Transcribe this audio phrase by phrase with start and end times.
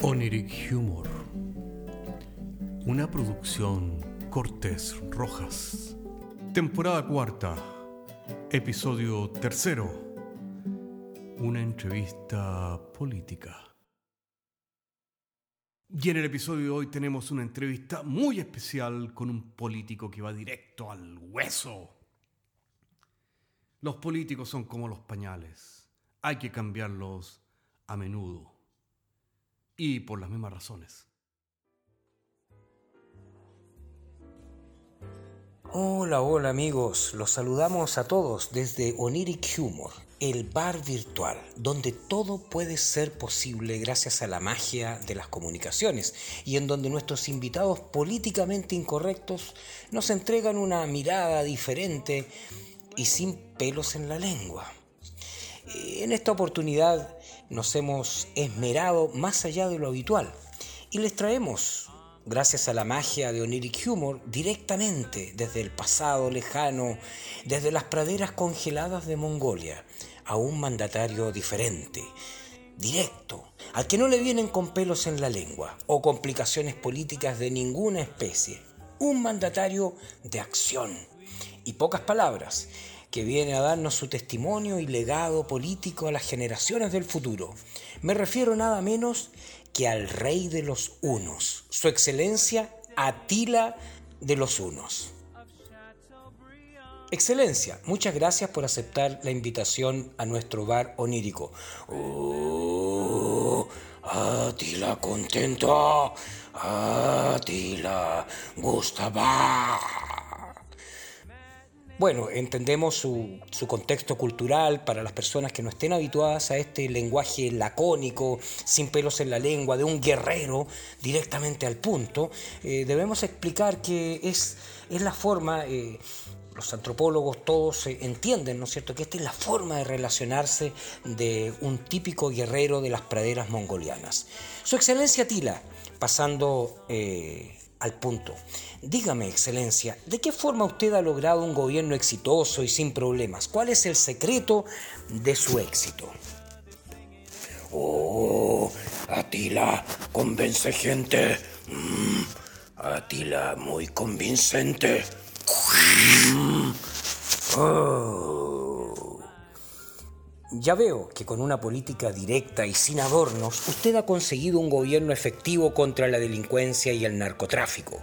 [0.00, 1.08] Oniric Humor.
[2.86, 3.98] Una producción
[4.30, 5.96] Cortés Rojas.
[6.54, 7.56] Temporada cuarta.
[8.48, 10.14] Episodio tercero.
[11.38, 13.74] Una entrevista política.
[15.88, 20.22] Y en el episodio de hoy tenemos una entrevista muy especial con un político que
[20.22, 21.90] va directo al hueso.
[23.80, 25.90] Los políticos son como los pañales.
[26.22, 27.42] Hay que cambiarlos
[27.88, 28.57] a menudo.
[29.80, 31.06] Y por las mismas razones.
[35.70, 42.38] Hola, hola amigos, los saludamos a todos desde Oniric Humor, el bar virtual, donde todo
[42.38, 47.78] puede ser posible gracias a la magia de las comunicaciones y en donde nuestros invitados
[47.78, 49.54] políticamente incorrectos
[49.92, 52.26] nos entregan una mirada diferente
[52.96, 54.72] y sin pelos en la lengua.
[55.72, 57.17] En esta oportunidad
[57.50, 60.32] nos hemos esmerado más allá de lo habitual
[60.90, 61.88] y les traemos
[62.28, 66.98] gracias a la magia de Oniric Humor, directamente desde el pasado lejano,
[67.46, 69.84] desde las praderas congeladas de Mongolia,
[70.26, 72.04] a un mandatario diferente,
[72.76, 77.50] directo, al que no le vienen con pelos en la lengua o complicaciones políticas de
[77.50, 78.60] ninguna especie.
[78.98, 80.98] Un mandatario de acción
[81.64, 82.68] y pocas palabras,
[83.10, 87.54] que viene a darnos su testimonio y legado político a las generaciones del futuro.
[88.02, 89.30] Me refiero nada menos
[89.72, 93.76] que al rey de los unos, su excelencia Atila
[94.20, 95.12] de los unos.
[97.10, 101.52] Excelencia, muchas gracias por aceptar la invitación a nuestro bar onírico.
[101.88, 103.66] Oh,
[104.02, 106.12] Atila contento,
[106.52, 108.26] Atila
[108.56, 110.17] Gustava.
[111.98, 117.50] Bueno, entendemos su, contexto cultural para las personas que no estén habituadas a este lenguaje
[117.50, 120.68] lacónico, sin pelos en la lengua, de un guerrero
[121.02, 122.30] directamente al punto.
[122.62, 124.58] Eh, debemos explicar que es,
[124.88, 125.98] es la forma, eh,
[126.54, 130.72] los antropólogos todos eh, entienden, ¿no es cierto?, que esta es la forma de relacionarse
[131.04, 134.28] de un típico guerrero de las praderas mongolianas.
[134.62, 135.62] Su excelencia Tila,
[135.98, 136.76] pasando
[137.80, 138.34] al punto.
[138.82, 143.48] Dígame, Excelencia, ¿de qué forma usted ha logrado un gobierno exitoso y sin problemas?
[143.48, 144.64] ¿Cuál es el secreto
[145.08, 146.10] de su éxito?
[147.70, 148.72] Oh,
[149.08, 151.38] Atila, convence gente.
[151.66, 152.22] Mm,
[152.76, 155.04] Atila, muy convincente.
[156.32, 156.72] Mm,
[157.58, 158.37] oh.
[160.50, 165.12] Ya veo que con una política directa y sin adornos, usted ha conseguido un gobierno
[165.12, 167.98] efectivo contra la delincuencia y el narcotráfico.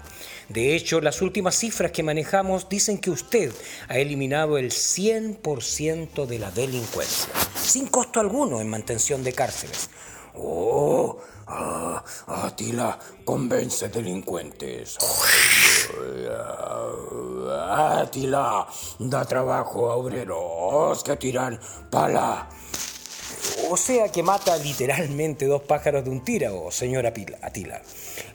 [0.50, 3.52] De hecho, las últimas cifras que manejamos dicen que usted
[3.88, 9.90] ha eliminado el 100% de la delincuencia, sin costo alguno en mantención de cárceles.
[10.36, 11.18] Oh,
[11.48, 15.00] ah, Atila convence delincuentes.
[17.76, 18.68] Atila
[19.00, 21.60] da trabajo a obreros que tiran
[21.90, 22.48] pala.
[23.70, 27.82] O sea que mata literalmente dos pájaros de un tiro, señora Atila.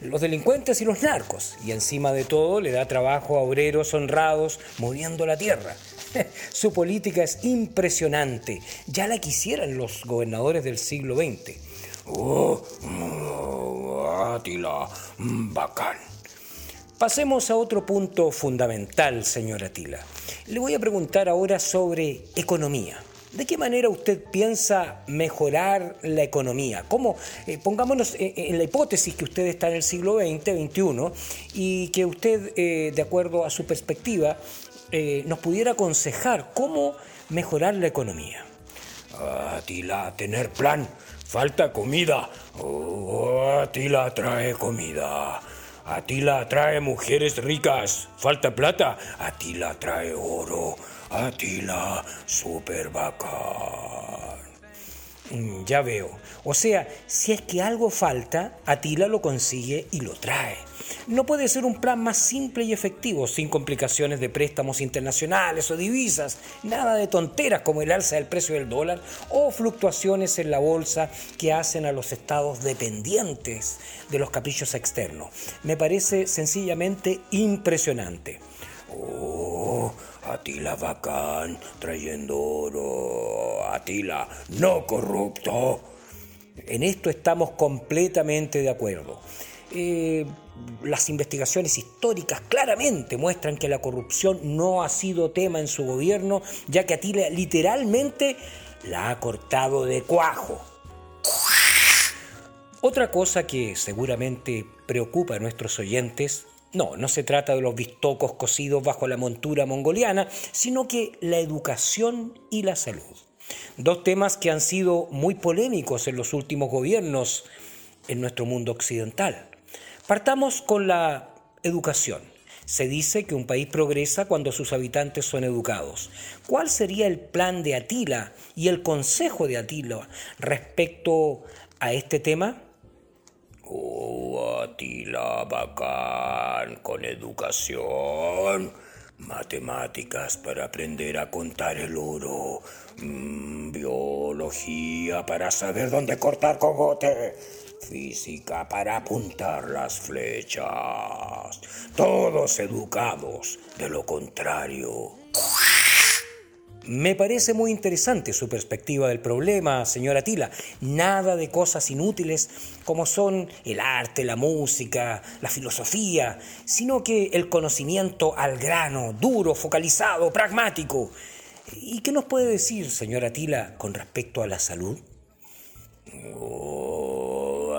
[0.00, 1.56] Los delincuentes y los narcos.
[1.64, 5.74] Y encima de todo le da trabajo a obreros honrados moviendo la tierra.
[6.52, 8.60] Su política es impresionante.
[8.86, 11.56] Ya la quisieran los gobernadores del siglo XX.
[12.06, 12.60] Oh
[14.34, 16.09] Atila, bacán.
[17.00, 20.00] Pasemos a otro punto fundamental, señora Atila.
[20.49, 23.03] Le voy a preguntar ahora sobre economía.
[23.33, 26.84] ¿De qué manera usted piensa mejorar la economía?
[26.87, 27.16] ¿Cómo,
[27.47, 32.05] eh, pongámonos en, la hipótesis que usted está en el siglo XX, XXI, y que
[32.05, 34.37] usted, eh, de acuerdo a su perspectiva,
[34.93, 36.97] eh, nos pudiera aconsejar cómo
[37.31, 38.44] mejorar la economía?
[39.56, 40.87] Atila, tener plan.
[41.27, 42.28] Falta comida.
[42.59, 45.41] Oh, Atila trae comida.
[45.86, 48.08] Atila trae mujeres ricas.
[48.16, 48.96] Falta plata.
[49.18, 50.76] Atila trae oro.
[51.10, 54.19] Atila, super bacán.
[55.31, 56.11] Mm, ya veo.
[56.44, 60.56] O sea, si es que algo falta, Atila lo consigue y lo trae.
[61.06, 65.77] No puede ser un plan más simple y efectivo, sin complicaciones de préstamos internacionales o
[65.77, 70.59] divisas, nada de tonteras como el alza del precio del dólar o fluctuaciones en la
[70.59, 73.79] bolsa que hacen a los estados dependientes
[74.09, 75.31] de los caprichos externos.
[75.62, 78.41] Me parece sencillamente impresionante.
[78.93, 79.93] Oh,
[80.32, 83.65] Atila bacán, trayendo oro.
[83.73, 84.29] Atila,
[84.59, 85.81] no corrupto.
[86.67, 89.21] En esto estamos completamente de acuerdo.
[89.73, 90.27] Eh,
[90.82, 96.43] las investigaciones históricas claramente muestran que la corrupción no ha sido tema en su gobierno,
[96.69, 98.37] ya que Atila literalmente
[98.85, 100.61] la ha cortado de cuajo.
[102.82, 108.34] Otra cosa que seguramente preocupa a nuestros oyentes, no, no se trata de los bistocos
[108.34, 113.17] cocidos bajo la montura mongoliana, sino que la educación y la salud.
[113.76, 117.44] Dos temas que han sido muy polémicos en los últimos gobiernos
[118.08, 119.49] en nuestro mundo occidental.
[120.06, 122.22] Partamos con la educación.
[122.64, 126.11] Se dice que un país progresa cuando sus habitantes son educados.
[126.46, 130.08] ¿Cuál sería el plan de Atila y el consejo de Atila
[130.38, 131.43] respecto
[131.81, 132.62] a este tema?
[133.64, 138.73] Oh, Atila, bacán, con educación.
[139.19, 142.62] Matemáticas para aprender a contar el oro.
[143.03, 147.35] Mm, biología para saber dónde cortar cogote
[147.91, 151.61] física para apuntar las flechas.
[151.94, 155.12] Todos educados, de lo contrario.
[156.87, 160.50] Me parece muy interesante su perspectiva del problema, señora Tila.
[160.81, 162.49] Nada de cosas inútiles
[162.85, 169.55] como son el arte, la música, la filosofía, sino que el conocimiento al grano, duro,
[169.55, 171.11] focalizado, pragmático.
[171.73, 174.99] ¿Y qué nos puede decir, señora Tila, con respecto a la salud?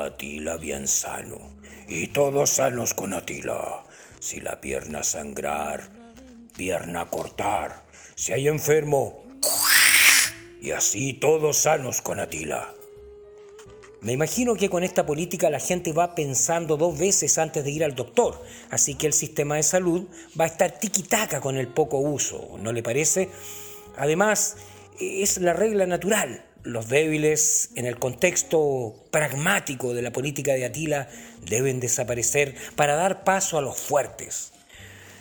[0.01, 1.39] Atila bien sano.
[1.87, 3.83] Y todos sanos con Atila.
[4.19, 5.89] Si la pierna sangrar,
[6.55, 7.83] pierna cortar.
[8.21, 9.23] Si hay enfermo,
[10.61, 12.71] y así todos sanos con Atila.
[14.01, 17.83] Me imagino que con esta política la gente va pensando dos veces antes de ir
[17.83, 18.39] al doctor,
[18.69, 20.07] así que el sistema de salud
[20.39, 23.29] va a estar tiquitaca con el poco uso, ¿no le parece?
[23.97, 24.55] Además,
[24.99, 31.09] es la regla natural los débiles en el contexto pragmático de la política de Atila
[31.43, 34.51] deben desaparecer para dar paso a los fuertes.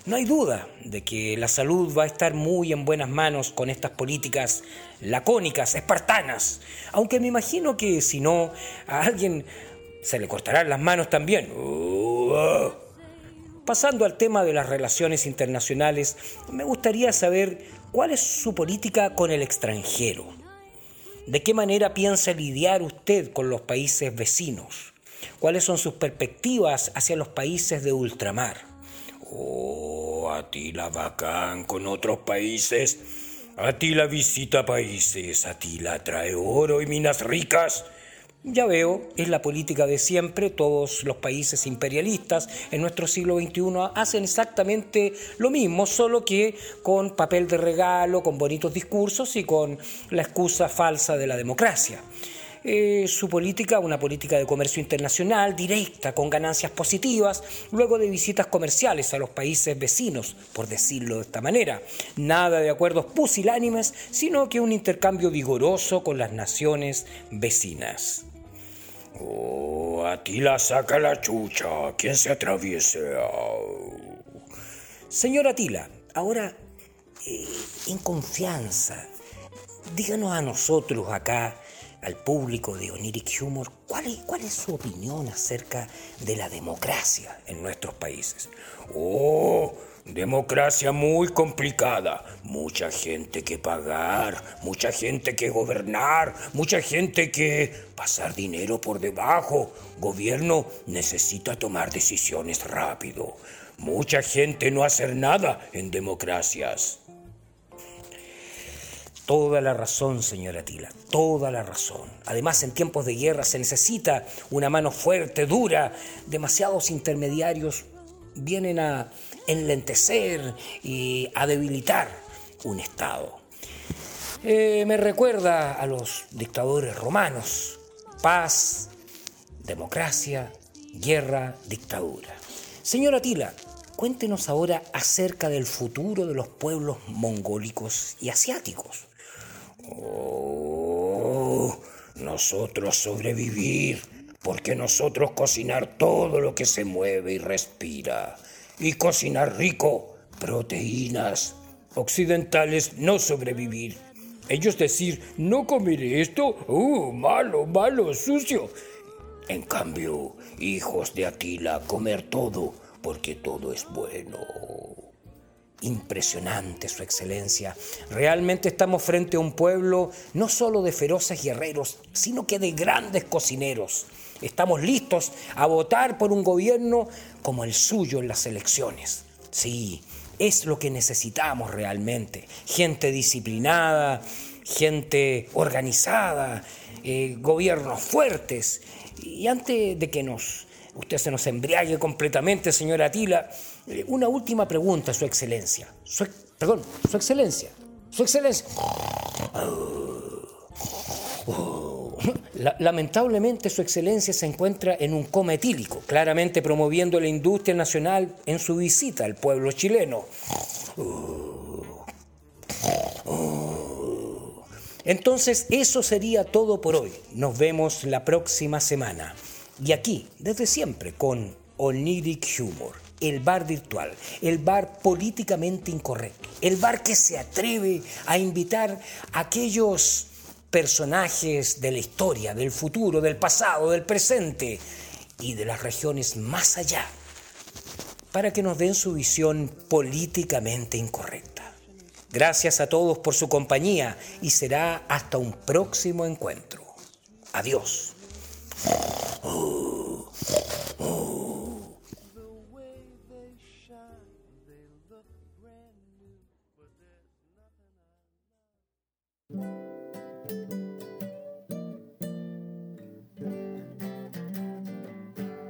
[0.06, 3.68] No hay duda de que la salud va a estar muy en buenas manos con
[3.68, 4.64] estas políticas
[5.02, 6.62] lacónicas, espartanas,
[6.92, 8.50] aunque me imagino que si no,
[8.86, 9.44] a alguien
[10.02, 11.52] se le cortarán las manos también.
[13.66, 16.16] Pasando al tema de las relaciones internacionales,
[16.50, 20.24] me gustaría saber cuál es su política con el extranjero.
[21.26, 24.94] ¿De qué manera piensa lidiar usted con los países vecinos?
[25.38, 28.69] ¿Cuáles son sus perspectivas hacia los países de ultramar?
[29.32, 32.98] Oh, a ti la bacán con otros países.
[33.56, 35.46] A ti la visita países.
[35.46, 37.84] A ti la trae oro y minas ricas.
[38.42, 43.90] Ya veo, es la política de siempre, todos los países imperialistas en nuestro siglo XXI
[43.94, 49.78] hacen exactamente lo mismo, solo que con papel de regalo, con bonitos discursos y con
[50.08, 52.00] la excusa falsa de la democracia.
[52.62, 57.42] Eh, su política, una política de comercio internacional directa, con ganancias positivas,
[57.72, 61.80] luego de visitas comerciales a los países vecinos, por decirlo de esta manera.
[62.16, 68.26] Nada de acuerdos pusilánimes, sino que un intercambio vigoroso con las naciones vecinas.
[69.18, 71.94] Oh, Atila saca la chucha.
[71.96, 73.16] ¿Quién se atraviese?
[75.08, 76.54] Señor Atila, ahora,
[77.26, 77.46] eh,
[77.86, 79.08] en confianza,
[79.96, 81.56] díganos a nosotros acá,
[82.02, 85.86] al público de Oniric Humor, ¿cuál es, cuál es su opinión acerca
[86.20, 88.48] de la democracia en nuestros países.
[88.94, 89.72] Oh,
[90.04, 98.34] Democracia muy complicada, mucha gente que pagar, mucha gente que gobernar, mucha gente que pasar
[98.34, 99.72] dinero por debajo.
[99.98, 103.36] Gobierno necesita tomar decisiones rápido.
[103.76, 106.99] Mucha gente no hacer nada en democracias.
[109.30, 112.10] Toda la razón, señora Tila, toda la razón.
[112.26, 115.92] Además, en tiempos de guerra se necesita una mano fuerte, dura.
[116.26, 117.84] Demasiados intermediarios
[118.34, 119.12] vienen a
[119.46, 122.08] enlentecer y a debilitar
[122.64, 123.38] un Estado.
[124.42, 127.78] Eh, me recuerda a los dictadores romanos.
[128.22, 128.88] Paz,
[129.62, 130.52] democracia,
[130.94, 132.34] guerra, dictadura.
[132.82, 133.54] Señora Tila,
[133.94, 139.06] cuéntenos ahora acerca del futuro de los pueblos mongólicos y asiáticos.
[139.88, 141.76] Oh,
[142.16, 144.02] nosotros sobrevivir,
[144.42, 148.36] porque nosotros cocinar todo lo que se mueve y respira
[148.80, 151.54] y cocinar rico, proteínas.
[151.94, 153.96] Occidentales no sobrevivir.
[154.48, 158.70] Ellos decir, no comeré esto, uh, malo, malo, sucio.
[159.48, 164.38] En cambio, hijos de Atila, comer todo, porque todo es bueno.
[165.82, 167.76] Impresionante, Su Excelencia.
[168.10, 173.24] Realmente estamos frente a un pueblo no solo de feroces guerreros, sino que de grandes
[173.24, 174.06] cocineros.
[174.42, 177.08] Estamos listos a votar por un gobierno
[177.42, 179.24] como el suyo en las elecciones.
[179.50, 180.02] Sí,
[180.38, 182.46] es lo que necesitamos realmente.
[182.66, 184.22] Gente disciplinada,
[184.64, 186.62] gente organizada,
[187.02, 188.82] eh, gobiernos fuertes
[189.22, 193.50] Y antes de que nos, usted se nos embriague completamente, señora Atila,
[193.86, 195.88] eh, una última pregunta, Su Excelencia.
[196.58, 197.70] perdón, Su Excelencia.
[198.10, 198.66] Su Excelencia.
[202.78, 208.58] lamentablemente Su Excelencia se encuentra en un coma etílico, claramente promoviendo la industria nacional en
[208.58, 210.24] su visita al pueblo chileno.
[215.04, 217.12] Entonces, eso sería todo por hoy.
[217.32, 219.34] Nos vemos la próxima semana.
[219.82, 226.76] Y aquí, desde siempre, con Oniric Humor, el bar virtual, el bar políticamente incorrecto, el
[226.76, 229.00] bar que se atreve a invitar
[229.32, 230.26] a aquellos
[230.70, 234.78] personajes de la historia, del futuro, del pasado, del presente
[235.40, 237.06] y de las regiones más allá,
[238.32, 241.72] para que nos den su visión políticamente incorrecta.
[242.32, 246.84] Gracias a todos por su compañía y será hasta un próximo encuentro.
[247.52, 248.19] Adiós.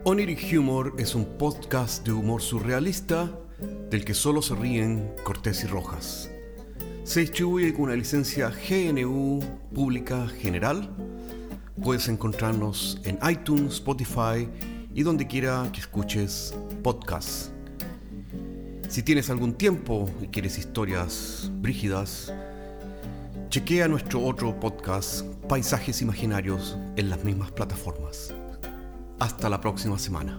[0.04, 3.30] Oniric Humor es un podcast de humor surrealista
[3.90, 6.28] del que solo se ríen Cortés y Rojas.
[7.04, 9.40] Se distribuye con una licencia GNU
[9.72, 11.09] Pública General.
[11.82, 14.48] Puedes encontrarnos en iTunes, Spotify
[14.94, 17.50] y donde quiera que escuches podcasts.
[18.88, 22.32] Si tienes algún tiempo y quieres historias brígidas,
[23.48, 28.34] chequea nuestro otro podcast, Paisajes Imaginarios, en las mismas plataformas.
[29.18, 30.38] Hasta la próxima semana.